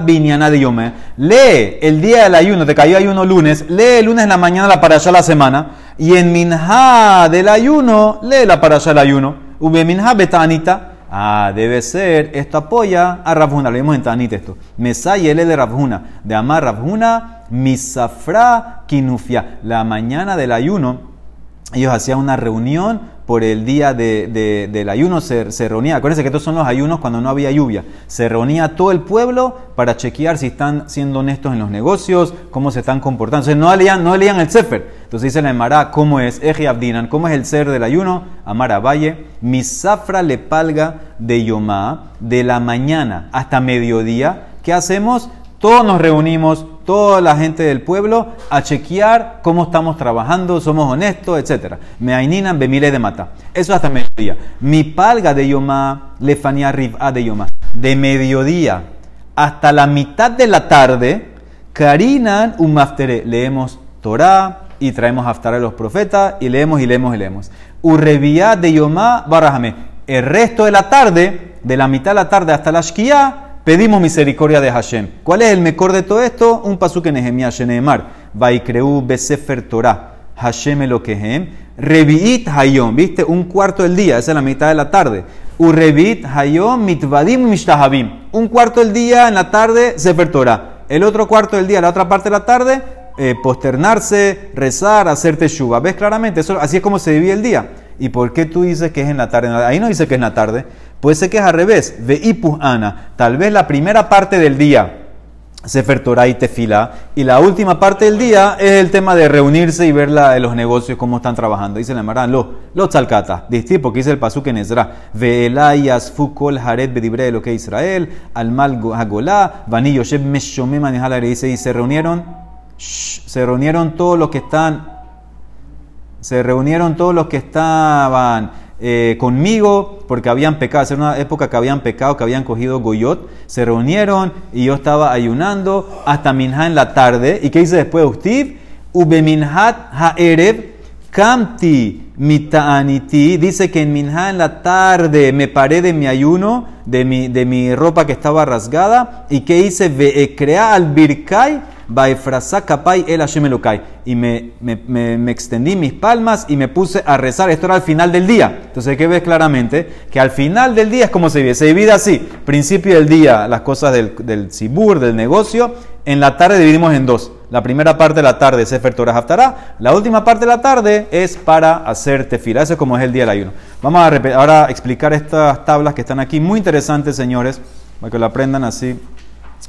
de. 0.50 0.94
Lee 1.16 1.78
el 1.82 2.02
día 2.02 2.24
del 2.24 2.36
ayuno, 2.36 2.66
te 2.66 2.76
cayó 2.76 2.98
ayuno 2.98 3.24
lunes, 3.24 3.66
lee 3.70 4.00
el 4.00 4.06
lunes 4.08 4.24
en 4.24 4.30
la 4.30 4.38
mañana 4.38 4.68
la 4.68 4.82
para 4.82 4.96
allá 4.96 5.12
la 5.12 5.24
semana, 5.24 5.72
y 5.98 6.16
en 6.16 6.34
minja 6.34 7.30
del 7.30 7.48
ayuno, 7.48 8.20
lee 8.24 8.46
la 8.46 8.60
para 8.60 8.76
del 8.90 8.98
ayuno. 8.98 9.48
Ube 9.60 9.84
minja 9.86 10.14
betanita. 10.14 10.87
Ah, 11.10 11.54
debe 11.56 11.82
ser, 11.82 12.32
esto 12.34 12.58
apoya 12.58 13.20
a 13.24 13.34
Rabjuna, 13.34 13.70
lo 13.70 13.76
vimos 13.78 13.96
en 13.96 14.04
Tanit 14.04 14.34
esto. 14.34 14.58
Mesay 14.78 15.34
de 15.34 15.56
Rabjuna, 15.56 16.20
de 16.24 16.36
Amar 16.36 16.64
Rabjuna, 16.64 17.44
Misafra 17.50 18.84
Kinufia. 18.88 19.60
La 19.64 19.84
mañana 19.84 20.36
del 20.36 20.52
ayuno, 20.52 21.00
ellos 21.74 21.94
hacían 21.94 22.20
una 22.20 22.36
reunión 22.36 23.16
por 23.26 23.44
el 23.44 23.66
día 23.66 23.94
de- 23.94 24.28
de- 24.28 24.70
del 24.72 24.88
ayuno, 24.90 25.20
se, 25.20 25.52
se 25.52 25.68
reunía, 25.68 25.98
acuérdense 25.98 26.24
que 26.24 26.28
estos 26.30 26.44
son 26.44 26.56
los 26.56 26.66
ayunos 26.66 27.00
cuando 27.02 27.20
no 27.20 27.28
había 27.30 27.52
lluvia, 27.52 27.84
se 28.08 28.30
reunía 28.30 28.76
todo 28.78 28.92
el 28.92 29.02
pueblo 29.02 29.58
para 29.76 29.98
chequear 29.98 30.38
si 30.38 30.48
están 30.48 30.90
siendo 30.90 31.20
honestos 31.20 31.52
en 31.52 31.60
los 31.60 31.70
negocios, 31.70 32.34
cómo 32.52 32.72
se 32.72 32.80
están 32.80 33.02
comportando. 33.02 33.52
Entonces 33.52 33.58
no 33.58 33.76
leían, 33.76 34.04
no 34.04 34.16
leían 34.16 34.40
el 34.40 34.50
Sefer. 34.50 34.97
Entonces 35.08 35.34
dice 35.34 35.42
la 35.42 35.52
Emara, 35.52 35.90
¿cómo 35.92 36.20
es? 36.20 36.44
Eji 36.44 36.66
Abdinan, 36.66 37.08
¿cómo 37.08 37.30
es 37.30 37.34
el 37.34 37.46
ser 37.46 37.70
del 37.70 37.84
ayuno? 37.84 38.26
Amara 38.44 38.80
Valle, 38.80 39.28
misafra 39.40 40.22
le 40.22 40.38
palga 40.38 40.96
de 41.18 41.46
Yomá, 41.46 42.12
de 42.20 42.44
la 42.44 42.60
mañana 42.60 43.30
hasta 43.32 43.62
mediodía. 43.62 44.48
¿Qué 44.64 44.74
hacemos? 44.74 45.30
Todos 45.60 45.86
nos 45.86 46.02
reunimos, 46.02 46.66
toda 46.84 47.22
la 47.22 47.38
gente 47.38 47.64
del 47.64 47.84
pueblo, 47.84 48.34
a 48.50 48.62
chequear 48.64 49.40
cómo 49.44 49.64
estamos 49.64 49.96
trabajando, 49.96 50.60
somos 50.60 50.92
honestos, 50.92 51.40
etc. 51.40 51.76
Me 52.02 52.14
aininan 52.14 52.60
bemile 52.60 52.92
de 52.92 53.00
mata. 53.00 53.30
Eso 53.54 53.74
hasta 53.74 53.90
mediodía. 53.90 54.36
Mi 54.60 54.84
palga 54.84 55.34
de 55.34 55.48
Yomá, 55.48 56.16
lefanía 56.20 56.74
riv'a 56.74 57.14
de 57.14 57.24
Yomá. 57.24 57.48
De 57.74 57.96
mediodía 57.96 58.84
hasta 59.38 59.72
la 59.72 59.88
mitad 59.88 60.32
de 60.32 60.48
la 60.48 60.68
tarde, 60.68 61.30
Karinan 61.72 62.56
un 62.58 62.74
maftere. 62.74 63.24
Leemos 63.26 63.80
Torah 64.02 64.67
y 64.80 64.92
traemos 64.92 65.26
haftar 65.26 65.54
a 65.54 65.60
los 65.60 65.74
profetas 65.74 66.36
y 66.40 66.50
leemos 66.50 66.82
y 66.82 66.86
leemos 66.86 67.16
y 67.16 67.18
leemos. 67.18 67.52
Urrevía 67.82 68.56
de 68.56 68.74
Yomá 68.74 69.26
barajame. 69.28 69.76
El 70.08 70.24
resto 70.24 70.66
de 70.66 70.72
la 70.72 70.90
tarde, 70.90 71.56
de 71.64 71.78
la 71.78 71.88
mitad 71.88 72.12
de 72.12 72.16
la 72.16 72.30
tarde 72.30 72.54
hasta 72.54 72.72
la 72.72 72.82
Shkia, 72.82 73.36
pedimos 73.64 74.00
misericordia 74.00 74.62
de 74.62 74.72
Hashem. 74.72 75.08
¿Cuál 75.24 75.42
es 75.42 75.52
el 75.52 75.62
mejor 75.62 75.92
de 75.92 76.04
todo 76.04 76.22
esto? 76.22 76.62
Un 76.64 76.78
pasuk 76.78 77.08
en 77.08 77.16
Nehemiah, 77.16 77.50
Sheneemar. 77.50 78.06
Vaikreu 78.34 79.06
besefer 79.06 79.64
Torah. 79.68 80.14
Hashem 80.36 80.84
Elokehem. 80.84 81.50
Revi'it 81.78 82.48
Hayom. 82.48 82.96
¿Viste? 82.96 83.24
Un 83.24 83.44
cuarto 83.44 83.84
del 83.84 83.96
día. 83.96 84.18
Esa 84.18 84.32
es 84.32 84.36
la 84.36 84.42
mitad 84.42 84.70
de 84.70 84.76
la 84.76 84.90
tarde. 84.90 85.26
Urrevit 85.58 86.26
Hayom 86.26 86.86
mitvadim 86.86 87.50
mishtahabim. 87.50 88.28
Un 88.32 88.48
cuarto 88.48 88.80
del 88.80 88.94
día 88.94 89.28
en 89.28 89.34
la 89.34 89.50
tarde, 89.52 89.98
Sefer 89.98 90.32
Torah. 90.32 90.84
El 90.88 91.04
otro 91.04 91.28
cuarto 91.28 91.58
del 91.58 91.68
día, 91.68 91.82
la 91.82 91.90
otra 91.90 92.08
parte 92.08 92.30
de 92.30 92.32
la 92.32 92.46
tarde, 92.46 92.82
eh, 93.18 93.36
posternarse, 93.42 94.52
rezar, 94.54 95.08
hacer 95.08 95.38
teshuva. 95.38 95.80
¿Ves 95.80 95.96
claramente? 95.96 96.42
Eso, 96.42 96.60
así 96.60 96.78
es 96.78 96.84
como 96.84 97.00
se 97.00 97.12
divide 97.12 97.34
el 97.34 97.44
día. 97.44 97.70
¿Y 98.00 98.10
por 98.10 98.32
qué 98.32 98.46
tú 98.46 98.62
dices 98.62 98.92
que 98.92 99.02
es 99.02 99.10
en 99.10 99.18
la 99.18 99.30
tarde? 99.30 99.50
Ahí 99.66 99.80
no 99.80 99.88
dice 99.88 100.08
que 100.08 100.14
es 100.14 100.18
en 100.18 100.22
la 100.22 100.34
tarde. 100.34 100.66
Puede 101.00 101.16
ser 101.16 101.30
que 101.30 101.38
es 101.38 101.44
al 101.44 101.54
revés. 101.54 101.96
Ana. 102.62 103.10
Tal 103.16 103.38
vez 103.38 103.52
la 103.52 103.66
primera 103.68 104.08
parte 104.08 104.38
del 104.38 104.58
día, 104.58 105.06
Sefer 105.66 106.02
Torah 106.02 106.28
y 106.28 106.36
Tefila, 106.36 106.92
y 107.16 107.24
la 107.24 107.40
última 107.40 107.80
parte 107.80 108.06
del 108.06 108.18
día 108.20 108.56
es 108.60 108.74
el 108.74 108.92
tema 108.92 109.16
de 109.16 109.28
reunirse 109.28 109.86
y 109.88 109.92
ver 109.92 110.10
la- 110.10 110.38
los 110.40 110.56
negocios, 110.56 110.98
cómo 110.98 111.18
están 111.18 111.36
trabajando. 111.36 111.80
Dice 111.80 111.94
la 111.96 112.04
Marán, 112.04 112.32
lo, 112.32 112.54
lo 112.76 112.88
tzalkata. 112.88 113.46
Dice, 113.50 113.80
porque 113.80 114.00
dice 114.00 114.12
el 114.12 114.20
pasuk 114.20 114.48
en 114.48 114.58
Ezra. 114.58 115.10
Ve'elayas 115.14 116.12
fukol 116.12 116.60
haret 116.60 116.94
bedibre 116.94 117.32
lo 117.32 117.42
que 117.42 117.54
Israel, 117.54 118.10
al 118.34 118.52
mal 118.52 118.80
hagolá, 118.96 119.64
vani 119.68 120.00
anihal 120.00 121.22
dice, 121.22 121.50
y 121.50 121.58
se 121.58 121.74
reunieron, 121.74 122.47
se 122.78 123.46
reunieron 123.46 123.96
todos 123.96 124.18
los 124.18 124.30
que 124.30 124.40
están 124.40 124.98
se 126.28 126.44
reunieron 126.44 126.98
todos 126.98 127.16
los 127.16 127.28
que 127.28 127.38
estaban 127.38 128.52
eh, 128.80 129.16
conmigo 129.20 130.00
porque 130.08 130.30
habían 130.30 130.60
pecado. 130.60 130.86
Era 130.86 130.96
una 130.96 131.18
época 131.20 131.50
que 131.50 131.56
habían 131.56 131.82
pecado, 131.82 132.18
que 132.18 132.24
habían 132.24 132.44
cogido 132.44 132.80
Goyot. 132.80 133.30
Se 133.46 133.64
reunieron 133.64 134.34
y 134.52 134.66
yo 134.66 134.74
estaba 134.74 135.14
ayunando 135.14 136.04
hasta 136.06 136.34
Minha 136.34 136.66
en 136.66 136.76
la 136.76 136.94
tarde. 136.94 137.40
¿Y 137.42 137.50
qué 137.50 137.60
dice 137.60 137.78
después 137.78 138.06
Ustiv? 138.06 138.60
Ubeminhat 138.92 139.90
ha'erev 139.94 140.74
kamti 141.12 142.12
mita'aniti. 142.18 143.38
Dice 143.38 143.72
que 143.72 143.84
en 143.84 143.94
Minha 143.94 144.30
en 144.30 144.38
la 144.40 144.62
tarde 144.62 145.32
me 145.32 145.48
paré 145.48 145.82
de 145.82 145.94
mi 145.94 146.08
ayuno, 146.08 146.66
de 146.86 147.06
mi, 147.06 147.30
de 147.30 147.46
mi 147.46 147.74
ropa 147.74 148.06
que 148.06 148.14
estaba 148.14 148.44
rasgada. 148.44 149.28
¿Y 149.30 149.42
qué 149.42 149.60
hice? 149.60 149.88
Ve'ekrea 149.88 150.74
al 150.74 150.94
birkai 150.94 151.62
Baefrasá 151.88 152.62
kapai 152.62 153.06
el 153.08 153.22
Hashem 153.22 153.46
Elokai. 153.46 153.82
Y 154.06 154.16
me, 154.16 154.52
me, 154.60 154.76
me, 154.88 155.18
me 155.18 155.32
extendí 155.32 155.76
mis 155.76 155.94
palmas 155.94 156.46
y 156.48 156.58
me 156.58 156.68
puse 156.68 157.04
a 157.06 157.18
rezar. 157.18 157.50
Esto 157.50 157.68
era 157.68 157.76
al 157.76 157.82
final 157.82 158.12
del 158.12 158.28
día. 158.28 158.62
Entonces, 158.66 158.98
¿qué 158.98 159.08
ves 159.08 159.22
claramente? 159.22 159.90
Que 160.12 160.20
al 160.20 160.32
final 160.32 160.76
del 160.76 160.90
día 160.90 161.06
es 161.06 161.12
como 161.12 161.30
se 161.30 161.40
divide. 161.40 161.56
Se 161.56 161.66
divide 161.66 161.92
así. 161.92 162.18
Principio 162.46 162.96
del 162.96 163.08
día, 163.08 163.48
las 163.48 163.62
cosas 163.62 163.94
del, 163.94 164.16
del 164.20 164.52
Sibur, 164.52 165.00
del 165.00 165.16
negocio. 165.16 165.76
En 166.06 166.20
la 166.20 166.38
tarde 166.38 166.60
dividimos 166.60 166.94
en 166.94 167.06
dos. 167.06 167.32
La 167.50 167.64
primera 167.64 167.98
parte 167.98 168.16
de 168.16 168.24
la 168.24 168.38
tarde 168.38 168.64
es 168.64 168.70
Sefer 168.70 168.94
Torah 168.94 169.18
Haftarah. 169.18 169.76
La 169.80 169.94
última 169.94 170.24
parte 170.24 170.46
de 170.46 170.48
la 170.48 170.62
tarde 170.62 171.08
es 171.12 171.38
para 171.38 171.78
hacer 171.78 172.28
tefila. 172.28 172.62
Eso 172.62 172.74
es 172.74 172.80
como 172.80 172.98
es 172.98 173.04
el 173.04 173.12
día 173.12 173.24
del 173.24 173.30
ayuno. 173.30 173.52
Vamos 173.82 174.02
a 174.02 174.08
ahora 174.36 174.68
explicar 174.70 175.14
estas 175.14 175.64
tablas 175.66 175.94
que 175.94 176.02
están 176.02 176.20
aquí. 176.20 176.40
Muy 176.40 176.60
interesantes, 176.60 177.16
señores. 177.16 177.62
Para 178.00 178.12
que 178.12 178.20
lo 178.20 178.26
aprendan 178.26 178.64
así. 178.64 179.00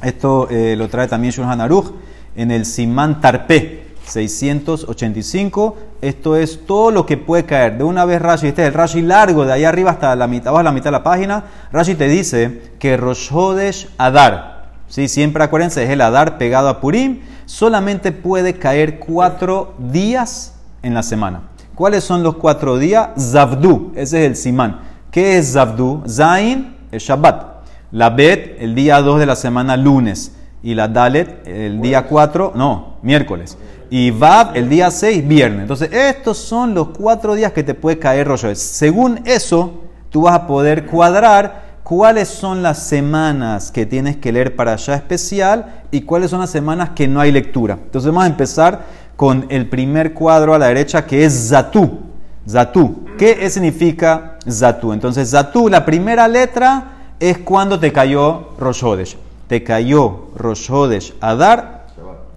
Esto 0.01 0.47
eh, 0.49 0.75
lo 0.77 0.87
trae 0.87 1.07
también 1.07 1.33
Shulhan 1.33 1.59
Aruch 1.61 1.91
en 2.35 2.51
el 2.51 2.65
Simán 2.65 3.19
Tarpé 3.19 3.89
685. 4.05 5.77
Esto 6.01 6.35
es 6.35 6.65
todo 6.65 6.91
lo 6.91 7.05
que 7.05 7.17
puede 7.17 7.45
caer. 7.45 7.77
De 7.77 7.83
una 7.83 8.05
vez 8.05 8.21
Rashi, 8.21 8.47
este 8.47 8.63
es 8.63 8.69
el 8.69 8.73
Rashi 8.73 9.01
largo, 9.01 9.45
de 9.45 9.53
ahí 9.53 9.65
arriba 9.65 9.91
hasta 9.91 10.15
la 10.15 10.27
mitad, 10.27 10.49
abajo 10.49 10.63
la 10.63 10.71
mitad 10.71 10.85
de 10.85 10.91
la 10.91 11.03
página. 11.03 11.43
Rashi 11.71 11.95
te 11.95 12.07
dice 12.07 12.71
que 12.79 12.97
Rosh 12.97 13.29
Hodesh 13.31 13.89
Adar, 13.97 14.69
¿sí? 14.87 15.07
siempre 15.07 15.43
acuérdense, 15.43 15.83
es 15.83 15.89
el 15.89 16.01
Adar 16.01 16.37
pegado 16.37 16.69
a 16.69 16.79
Purim, 16.79 17.21
solamente 17.45 18.11
puede 18.11 18.53
caer 18.55 18.99
cuatro 18.99 19.73
días 19.77 20.55
en 20.81 20.93
la 20.93 21.03
semana. 21.03 21.41
¿Cuáles 21.75 22.03
son 22.03 22.23
los 22.23 22.35
cuatro 22.35 22.77
días? 22.77 23.09
Zavdu, 23.17 23.93
ese 23.95 24.21
es 24.21 24.27
el 24.27 24.35
Simán. 24.35 24.81
¿Qué 25.11 25.37
es 25.37 25.53
Zavdu? 25.53 26.03
Zain, 26.07 26.75
el 26.91 26.99
Shabbat. 26.99 27.48
La 27.91 28.11
Bet, 28.11 28.57
el 28.59 28.75
día 28.75 29.01
2 29.01 29.19
de 29.19 29.25
la 29.25 29.35
semana, 29.35 29.75
lunes. 29.75 30.33
Y 30.61 30.75
la 30.75 30.87
Dalet, 30.87 31.47
el 31.47 31.81
día 31.81 32.05
4, 32.05 32.51
no, 32.55 32.97
miércoles. 33.01 33.57
Y 33.89 34.11
Vav, 34.11 34.55
el 34.55 34.69
día 34.69 34.91
6, 34.91 35.27
viernes. 35.27 35.61
Entonces, 35.61 35.91
estos 35.91 36.37
son 36.37 36.75
los 36.75 36.89
cuatro 36.89 37.33
días 37.33 37.53
que 37.53 37.63
te 37.63 37.73
puede 37.73 37.97
caer 37.97 38.27
Hashanah. 38.27 38.55
Según 38.55 39.21
eso, 39.25 39.85
tú 40.09 40.23
vas 40.23 40.35
a 40.35 40.45
poder 40.47 40.85
cuadrar 40.85 41.79
cuáles 41.83 42.27
son 42.27 42.61
las 42.61 42.77
semanas 42.83 43.71
que 43.71 43.87
tienes 43.87 44.17
que 44.17 44.31
leer 44.31 44.55
para 44.55 44.73
allá 44.73 44.93
especial 44.95 45.83
y 45.89 46.01
cuáles 46.01 46.29
son 46.29 46.41
las 46.41 46.51
semanas 46.51 46.91
que 46.93 47.07
no 47.07 47.21
hay 47.21 47.31
lectura. 47.31 47.79
Entonces, 47.81 48.11
vamos 48.11 48.25
a 48.25 48.27
empezar 48.27 48.85
con 49.15 49.47
el 49.49 49.67
primer 49.67 50.13
cuadro 50.13 50.53
a 50.53 50.59
la 50.59 50.67
derecha 50.67 51.05
que 51.05 51.25
es 51.25 51.49
Zatú. 51.49 52.01
Zatú. 52.47 53.05
¿Qué 53.17 53.49
significa 53.49 54.37
Zatú? 54.47 54.93
Entonces, 54.93 55.31
Zatú, 55.31 55.69
la 55.69 55.83
primera 55.85 56.27
letra 56.27 56.98
es 57.19 57.37
cuando 57.39 57.79
te 57.79 57.91
cayó 57.91 58.49
Rosh 58.57 58.83
Hodesh. 58.83 59.17
Te 59.47 59.63
cayó 59.63 60.27
Rosh 60.35 60.71
Hodesh 60.71 61.13
Adar, 61.21 61.87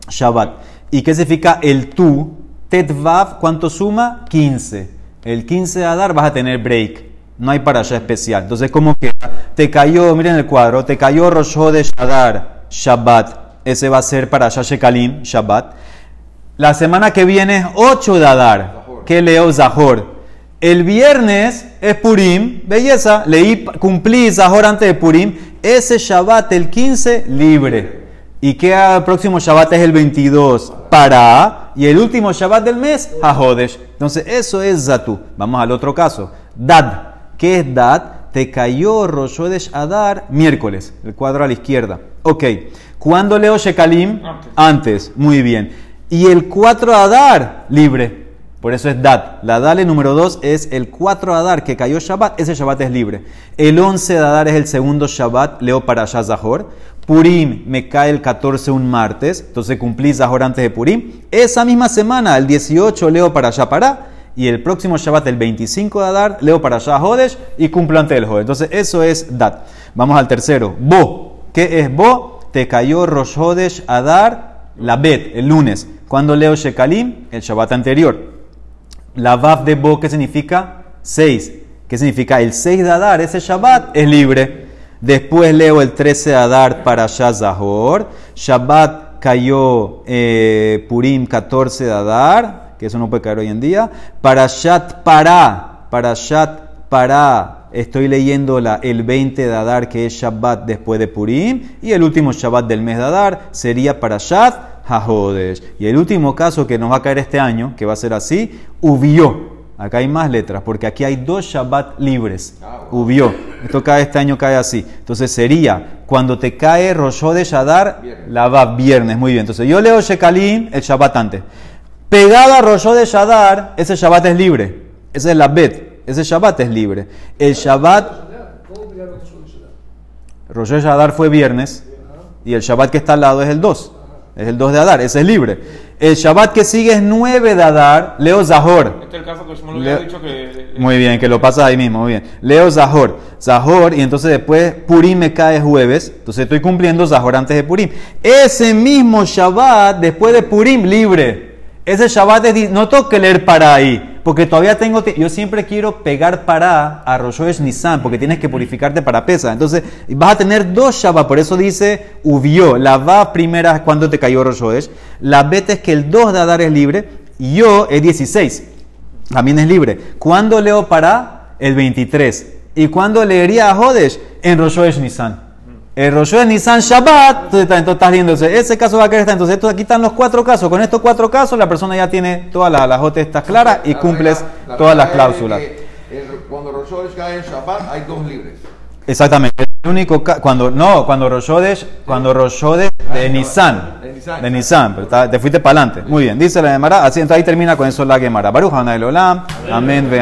Shabbat. 0.09 0.57
¿Y 0.91 1.03
qué 1.03 1.15
significa 1.15 1.59
el 1.63 1.91
tú? 1.91 2.37
Tetvav, 2.69 3.39
¿cuánto 3.39 3.69
suma? 3.69 4.25
15. 4.29 4.91
El 5.25 5.47
15 5.47 5.81
de 5.81 5.85
Adar 5.85 6.15
vas 6.15 6.27
a 6.27 6.33
tener 6.33 6.59
break. 6.59 7.05
No 7.39 7.51
hay 7.51 7.61
para 7.61 7.81
allá 7.81 7.97
especial. 7.97 8.45
Entonces, 8.45 8.71
¿cómo 8.71 8.95
queda? 8.95 9.13
Te 9.55 9.71
cayó, 9.71 10.15
miren 10.17 10.37
el 10.37 10.47
cuadro, 10.47 10.85
te 10.85 10.97
cayó 10.97 11.31
Rosh 11.31 11.57
Hodesh 11.57 11.91
Adar, 11.97 12.65
Shabbat. 12.71 13.43
Ese 13.65 13.89
va 13.89 13.99
a 13.99 14.03
ser 14.03 14.29
para 14.31 14.47
allá 14.47 14.63
Shekalim, 14.63 15.23
Shabbat. 15.23 15.75
La 16.57 16.75
semana 16.75 17.13
que 17.13 17.25
viene 17.25 17.59
es 17.59 17.67
8 17.75 18.19
de 18.19 18.27
Adar. 18.27 18.85
¿Qué 19.07 19.23
leo? 19.23 19.53
Zahor. 19.53 20.12
El 20.63 20.85
viernes 20.85 21.67
es 21.81 21.97
Purim, 21.97 22.61
belleza, 22.69 23.25
leí, 23.27 23.65
cumplí 23.81 24.31
Zahor 24.31 24.65
antes 24.65 24.87
de 24.87 24.95
Purim. 24.95 25.37
Ese 25.61 25.99
Shabbat, 25.99 26.53
el 26.53 26.71
15, 26.71 27.25
libre. 27.27 28.03
¿Y 28.41 28.55
qué 28.55 28.73
el 28.73 29.03
próximo 29.03 29.41
Shabbat 29.41 29.73
es 29.73 29.81
el 29.81 29.91
22? 29.91 30.73
Para. 30.89 31.73
Y 31.75 31.87
el 31.87 31.99
último 31.99 32.31
Shabbat 32.31 32.63
del 32.63 32.77
mes, 32.77 33.11
Hajodesh. 33.21 33.77
Entonces, 33.95 34.25
eso 34.25 34.63
es 34.63 34.85
Zatu. 34.85 35.19
Vamos 35.37 35.61
al 35.61 35.73
otro 35.73 35.93
caso. 35.93 36.31
Dad. 36.55 37.09
¿Qué 37.37 37.59
es 37.59 37.75
Dad? 37.75 38.03
Te 38.33 38.49
cayó 38.53 39.09
Rosh 39.09 39.41
Hodesh 39.41 39.69
Adar 39.73 40.27
miércoles. 40.31 40.95
El 41.03 41.17
cuadro 41.17 41.43
a 41.43 41.49
la 41.49 41.55
izquierda. 41.55 41.99
Ok. 42.23 42.45
¿Cuándo 43.01 43.37
leo 43.37 43.59
Shekalim? 43.59 44.25
Antes. 44.25 44.53
Antes. 44.55 45.13
Muy 45.17 45.43
bien. 45.43 45.73
Y 46.09 46.27
el 46.27 46.49
4 46.49 46.95
Adar, 46.95 47.67
libre. 47.69 48.22
Por 48.63 48.75
eso 48.75 48.89
es 48.89 49.03
Dad. 49.03 49.43
La 49.43 49.59
Dale 49.59 49.85
número 49.85 50.15
2 50.15 50.39
es 50.43 50.69
el 50.71 50.89
4 50.89 51.35
Adar 51.35 51.65
que 51.65 51.77
cayó 51.77 51.99
Shabbat. 51.99 52.41
Ese 52.41 52.55
Shabbat 52.55 52.81
es 52.83 52.93
libre. 52.93 53.25
El 53.57 53.77
11 53.77 54.13
de 54.13 54.19
Adar 54.21 54.47
es 54.47 54.55
el 54.55 54.69
segundo 54.69 55.09
Shabbat. 55.09 55.61
Leo 55.63 55.85
para 55.85 56.03
allá 56.03 56.23
Zahor. 56.23 56.71
Purim 57.05 57.65
me 57.67 57.89
cae 57.89 58.11
el 58.11 58.23
14 58.23 58.71
un 58.71 58.89
martes. 58.89 59.45
Entonces 59.49 59.79
cumplí 59.79 60.15
Zahor 60.15 60.45
antes 60.45 60.63
de 60.63 60.71
Purim. 60.71 61.23
Esa 61.33 61.65
misma 61.65 61.89
semana, 61.89 62.39
el 62.39 62.47
18, 62.47 63.11
leo 63.11 63.33
para 63.33 63.49
allá. 63.49 63.99
Y 64.37 64.47
el 64.47 64.63
próximo 64.63 64.97
Shabbat, 64.97 65.27
el 65.27 65.37
25 65.39 66.01
de 66.01 66.07
Adar, 66.07 66.39
leo 66.41 66.63
para 66.63 66.77
allá 66.77 67.01
y 67.59 67.69
cumplo 67.69 67.99
antes 67.99 68.15
del 68.15 68.27
Jodesh. 68.27 68.43
Entonces 68.43 68.69
eso 68.71 69.03
es 69.03 69.37
Dad. 69.37 69.65
Vamos 69.97 70.17
al 70.17 70.29
tercero. 70.29 70.77
Bo. 70.79 71.47
¿Qué 71.53 71.81
es 71.81 71.93
Bo? 71.93 72.39
Te 72.53 72.69
cayó 72.69 73.07
Rosh 73.07 73.37
Hodesh 73.37 73.83
Adar 73.89 74.71
la 74.77 74.97
Bet, 74.97 75.33
el 75.35 75.49
lunes. 75.49 75.89
Cuando 76.07 76.37
leo 76.37 76.55
Shekalim, 76.55 77.27
el 77.33 77.41
Shabbat 77.41 77.73
anterior. 77.73 78.32
La 79.15 79.37
Vav 79.37 79.65
de 79.65 79.75
Bo, 79.75 80.01
¿qué 80.01 80.09
significa? 80.09 80.85
6. 81.03 81.53
¿Qué 81.87 81.99
significa? 81.99 82.41
El 82.41 82.55
6 82.55 82.83
de 82.83 82.91
Adar, 82.91 83.21
ese 83.21 83.41
Shabbat 83.41 83.95
es 83.95 84.09
libre. 84.09 84.69
Después 85.03 85.53
leo 85.53 85.83
el 85.83 85.93
13 85.93 86.31
de 86.31 86.37
Adar 86.37 86.83
para 86.83 87.09
Zahor. 87.09 88.09
Shabbat 88.35 89.19
cayó 89.19 90.03
eh, 90.07 90.87
Purim 90.89 91.27
14 91.27 91.85
de 91.85 91.93
Adar, 91.93 92.77
que 92.79 92.87
eso 92.87 92.99
no 92.99 93.11
puede 93.11 93.21
caer 93.21 93.41
hoy 93.41 93.49
en 93.49 93.61
día. 93.61 93.91
Para 94.23 94.47
Shat 94.47 95.03
Pará, 95.03 95.89
para 95.91 96.15
Shat 96.15 96.89
Pará, 96.89 97.67
estoy 97.73 98.09
leyendo 98.09 98.61
la, 98.61 98.81
el 98.83 99.03
20 99.03 99.47
de 99.47 99.55
Adar, 99.55 99.91
que 99.91 100.07
es 100.07 100.15
Shabbat 100.15 100.65
después 100.65 100.99
de 100.99 101.09
Purim. 101.09 101.63
Y 101.83 101.93
el 101.93 102.03
último 102.03 102.33
Shabbat 102.33 102.67
del 102.67 102.81
mes 102.81 102.97
de 102.97 103.05
Adar 103.05 103.49
sería 103.51 104.01
para 104.01 104.17
Shat 104.19 104.72
Hajodesh. 104.85 105.63
Y 105.79 105.87
el 105.87 105.97
último 105.97 106.35
caso 106.35 106.67
que 106.67 106.79
nos 106.79 106.91
va 106.91 106.97
a 106.97 107.03
caer 107.03 107.19
este 107.19 107.39
año, 107.39 107.75
que 107.77 107.87
va 107.87 107.93
a 107.93 107.97
ser 107.97 108.13
así, 108.13 108.61
Ubió. 108.81 109.53
Acá 109.79 109.99
hay 109.99 110.07
más 110.07 110.31
letras, 110.31 110.63
porque 110.65 110.87
aquí 110.87 111.03
hay 111.03 111.17
dos 111.17 111.45
Shabbat 111.45 111.99
libres. 111.99 112.59
Ubió. 112.93 113.35
Esto 113.65 113.83
cae 113.83 114.03
este 114.03 114.19
año, 114.19 114.39
cae 114.39 114.55
así. 114.55 114.87
Entonces 114.99 115.33
sería, 115.33 116.03
cuando 116.07 116.39
te 116.39 116.57
cae 116.57 116.95
Rosh 116.95 117.25
de 117.25 117.57
Adar, 117.57 118.01
la 118.29 118.49
va 118.49 118.77
viernes. 118.77 119.17
Muy 119.17 119.33
bien. 119.33 119.41
Entonces 119.41 119.67
yo 119.67 119.81
leo 119.81 120.01
Shekalim, 120.01 120.69
el 120.73 120.83
Shabbat 120.83 121.17
antes. 121.17 121.43
Pegada 122.09 122.59
a 122.59 122.63
Rosh 122.63 122.85
de 122.85 123.19
Adar, 123.19 123.75
ese 123.77 123.97
Shabbat 123.97 124.27
es 124.27 124.37
libre. 124.37 124.83
Ese 125.13 125.31
es 125.31 125.37
la 125.37 125.49
Bet. 125.49 126.03
Ese 126.07 126.23
Shabbat 126.23 126.61
es 126.61 126.69
libre. 126.69 127.09
El 127.39 127.55
Shabbat, 127.55 128.13
Rosh 130.49 130.71
de 130.71 130.89
Adar 130.89 131.13
fue 131.13 131.29
viernes, 131.29 131.85
y 132.45 132.55
el 132.55 132.61
Shabbat 132.61 132.91
que 132.91 132.99
está 132.99 133.15
al 133.15 133.23
lado 133.23 133.43
es 133.43 133.49
el 133.49 133.61
2. 133.61 133.93
Es 134.35 134.49
el 134.49 134.57
2 134.57 134.73
de 134.73 134.79
Adar, 134.79 135.01
ese 135.03 135.21
es 135.21 135.27
libre. 135.27 135.59
El 136.01 136.15
Shabbat 136.15 136.53
que 136.53 136.65
sigue 136.65 136.93
es 136.93 137.03
9 137.03 137.55
de 137.55 137.63
Adar, 137.63 138.17
leo 138.19 138.43
Zahor. 138.45 139.01
Este 139.03 139.17
es 139.17 139.21
el 139.21 139.25
caso 139.25 139.47
que 139.47 139.55
Shmuel 139.55 139.77
había 139.77 139.99
dicho 139.99 140.21
que. 140.21 140.73
Muy 140.79 140.97
bien, 140.97 141.21
que 141.21 141.29
lo 141.29 141.41
pasas 141.41 141.65
ahí 141.65 141.77
mismo, 141.77 142.01
muy 142.01 142.13
bien. 142.13 142.25
Leo 142.41 142.71
Zahor, 142.71 143.19
Zahor, 143.41 143.93
y 143.93 144.01
entonces 144.01 144.31
después 144.31 144.73
Purim 144.87 145.19
me 145.19 145.35
cae 145.35 145.61
jueves, 145.61 146.13
entonces 146.17 146.45
estoy 146.45 146.61
cumpliendo 146.61 147.07
Zahor 147.07 147.37
antes 147.37 147.55
de 147.55 147.63
Purim. 147.63 147.91
Ese 148.23 148.73
mismo 148.73 149.25
Shabbat, 149.25 149.99
después 149.99 150.33
de 150.33 150.43
Purim, 150.43 150.85
libre. 150.85 151.59
Ese 151.85 152.09
Shabbat 152.09 152.47
es, 152.47 152.71
no 152.71 152.89
tengo 152.89 153.09
que 153.09 153.19
leer 153.19 153.45
para 153.45 153.75
ahí, 153.75 154.12
porque 154.23 154.47
todavía 154.47 154.79
tengo, 154.79 155.05
yo 155.05 155.29
siempre 155.29 155.67
quiero 155.67 156.03
pegar 156.03 156.45
para 156.45 157.03
a 157.03 157.19
Rosh 157.19 157.39
Hashanah 157.39 157.65
Nisan, 157.65 158.03
porque 158.03 158.19
tienes 158.19 158.39
que 158.39 158.49
purificarte 158.49 159.03
para 159.03 159.27
pesa. 159.27 159.53
Entonces 159.53 159.83
vas 160.09 160.33
a 160.33 160.39
tener 160.39 160.73
dos 160.73 160.95
Shabbat, 160.95 161.27
por 161.27 161.39
eso 161.39 161.57
dice 161.57 162.07
Ubió. 162.23 162.77
La 162.77 162.99
va 162.99 163.33
primera 163.33 163.77
es 163.77 163.81
cuando 163.83 164.09
te 164.09 164.19
cayó 164.19 164.45
Rosh 164.45 164.61
Hashanah. 164.61 164.95
La 165.21 165.43
beta 165.45 165.73
es 165.73 165.81
que 165.81 165.93
el 165.93 166.11
2 166.11 166.33
de 166.33 166.39
Adar 166.39 166.61
es 166.61 166.71
libre, 166.71 167.09
y 167.39 167.55
yo 167.55 167.89
es 167.91 168.03
16 168.03 168.73
también 169.33 169.59
es 169.59 169.67
libre. 169.67 169.99
¿Cuándo 170.19 170.61
leo 170.61 170.89
para? 170.89 171.57
El 171.59 171.75
23. 171.75 172.47
¿Y 172.75 172.89
cuándo 172.89 173.25
leería 173.25 173.71
a 173.71 173.75
Jodesh? 173.75 174.19
En 174.43 174.59
Rosh 174.59 174.77
Hashanah 174.77 175.03
Nisan. 175.03 175.52
El 175.95 176.15
Rosh 176.15 176.35
Nisan 176.47 176.81
Shabbat, 176.81 177.37
entonces, 177.45 177.63
está- 177.63 177.77
entonces 177.79 177.95
estás 177.95 178.11
viendo, 178.13 178.33
ese 178.33 178.79
caso 178.79 178.97
va 178.97 179.05
a 179.05 179.09
quedar 179.11 179.21
esta. 179.21 179.33
Entonces, 179.33 179.57
estos, 179.57 179.71
aquí 179.71 179.83
están 179.83 180.01
los 180.01 180.13
cuatro 180.13 180.43
casos. 180.43 180.71
Con 180.71 180.81
estos 180.81 181.01
cuatro 181.03 181.31
casos, 181.31 181.59
la 181.59 181.69
persona 181.69 181.95
ya 181.97 182.09
tiene 182.09 182.49
todas 182.51 182.73
las 182.73 182.89
la 182.89 183.13
estas 183.15 183.43
claras 183.43 183.81
y 183.85 183.93
La 183.93 184.01
cumples 184.01 184.41
regla- 184.41 184.55
la 184.69 184.77
todas 184.79 184.97
las 184.97 185.11
cláusulas. 185.11 185.61
el- 185.61 185.83
Cuando 186.49 186.71
Rosh 186.73 187.15
cae 187.17 187.37
en 187.37 187.43
Shabbat, 187.43 187.93
hay 187.93 188.05
dos 188.07 188.25
libres. 188.27 188.55
Exactamente. 189.07 189.65
El 189.83 189.91
único 189.91 190.23
cuando 190.23 190.71
no, 190.71 191.05
cuando 191.05 191.29
Rosh 191.29 191.51
Hodesh- 191.51 191.87
cuando 192.07 192.33
Rosh 192.33 192.63
Hodesh 192.65 192.91
de 193.13 193.29
Nisan, 193.31 194.01
De 194.41 194.51
Nisan, 194.51 194.93
pero 194.95 195.03
está- 195.05 195.29
te 195.29 195.41
fuiste 195.41 195.59
para 195.59 195.81
adelante. 195.83 196.09
Muy 196.09 196.23
bien, 196.25 196.39
dice 196.39 196.63
la 196.63 196.71
Gemara, 196.73 197.05
así 197.05 197.19
entonces 197.21 197.39
ahí 197.39 197.45
termina 197.45 197.77
con 197.77 197.89
eso 197.89 198.05
la 198.05 198.21
Gemara. 198.21 198.53
Baruch 198.53 198.73
Hanay 198.73 199.03
Olam, 199.03 199.45
amén, 199.73 200.09
ve 200.09 200.21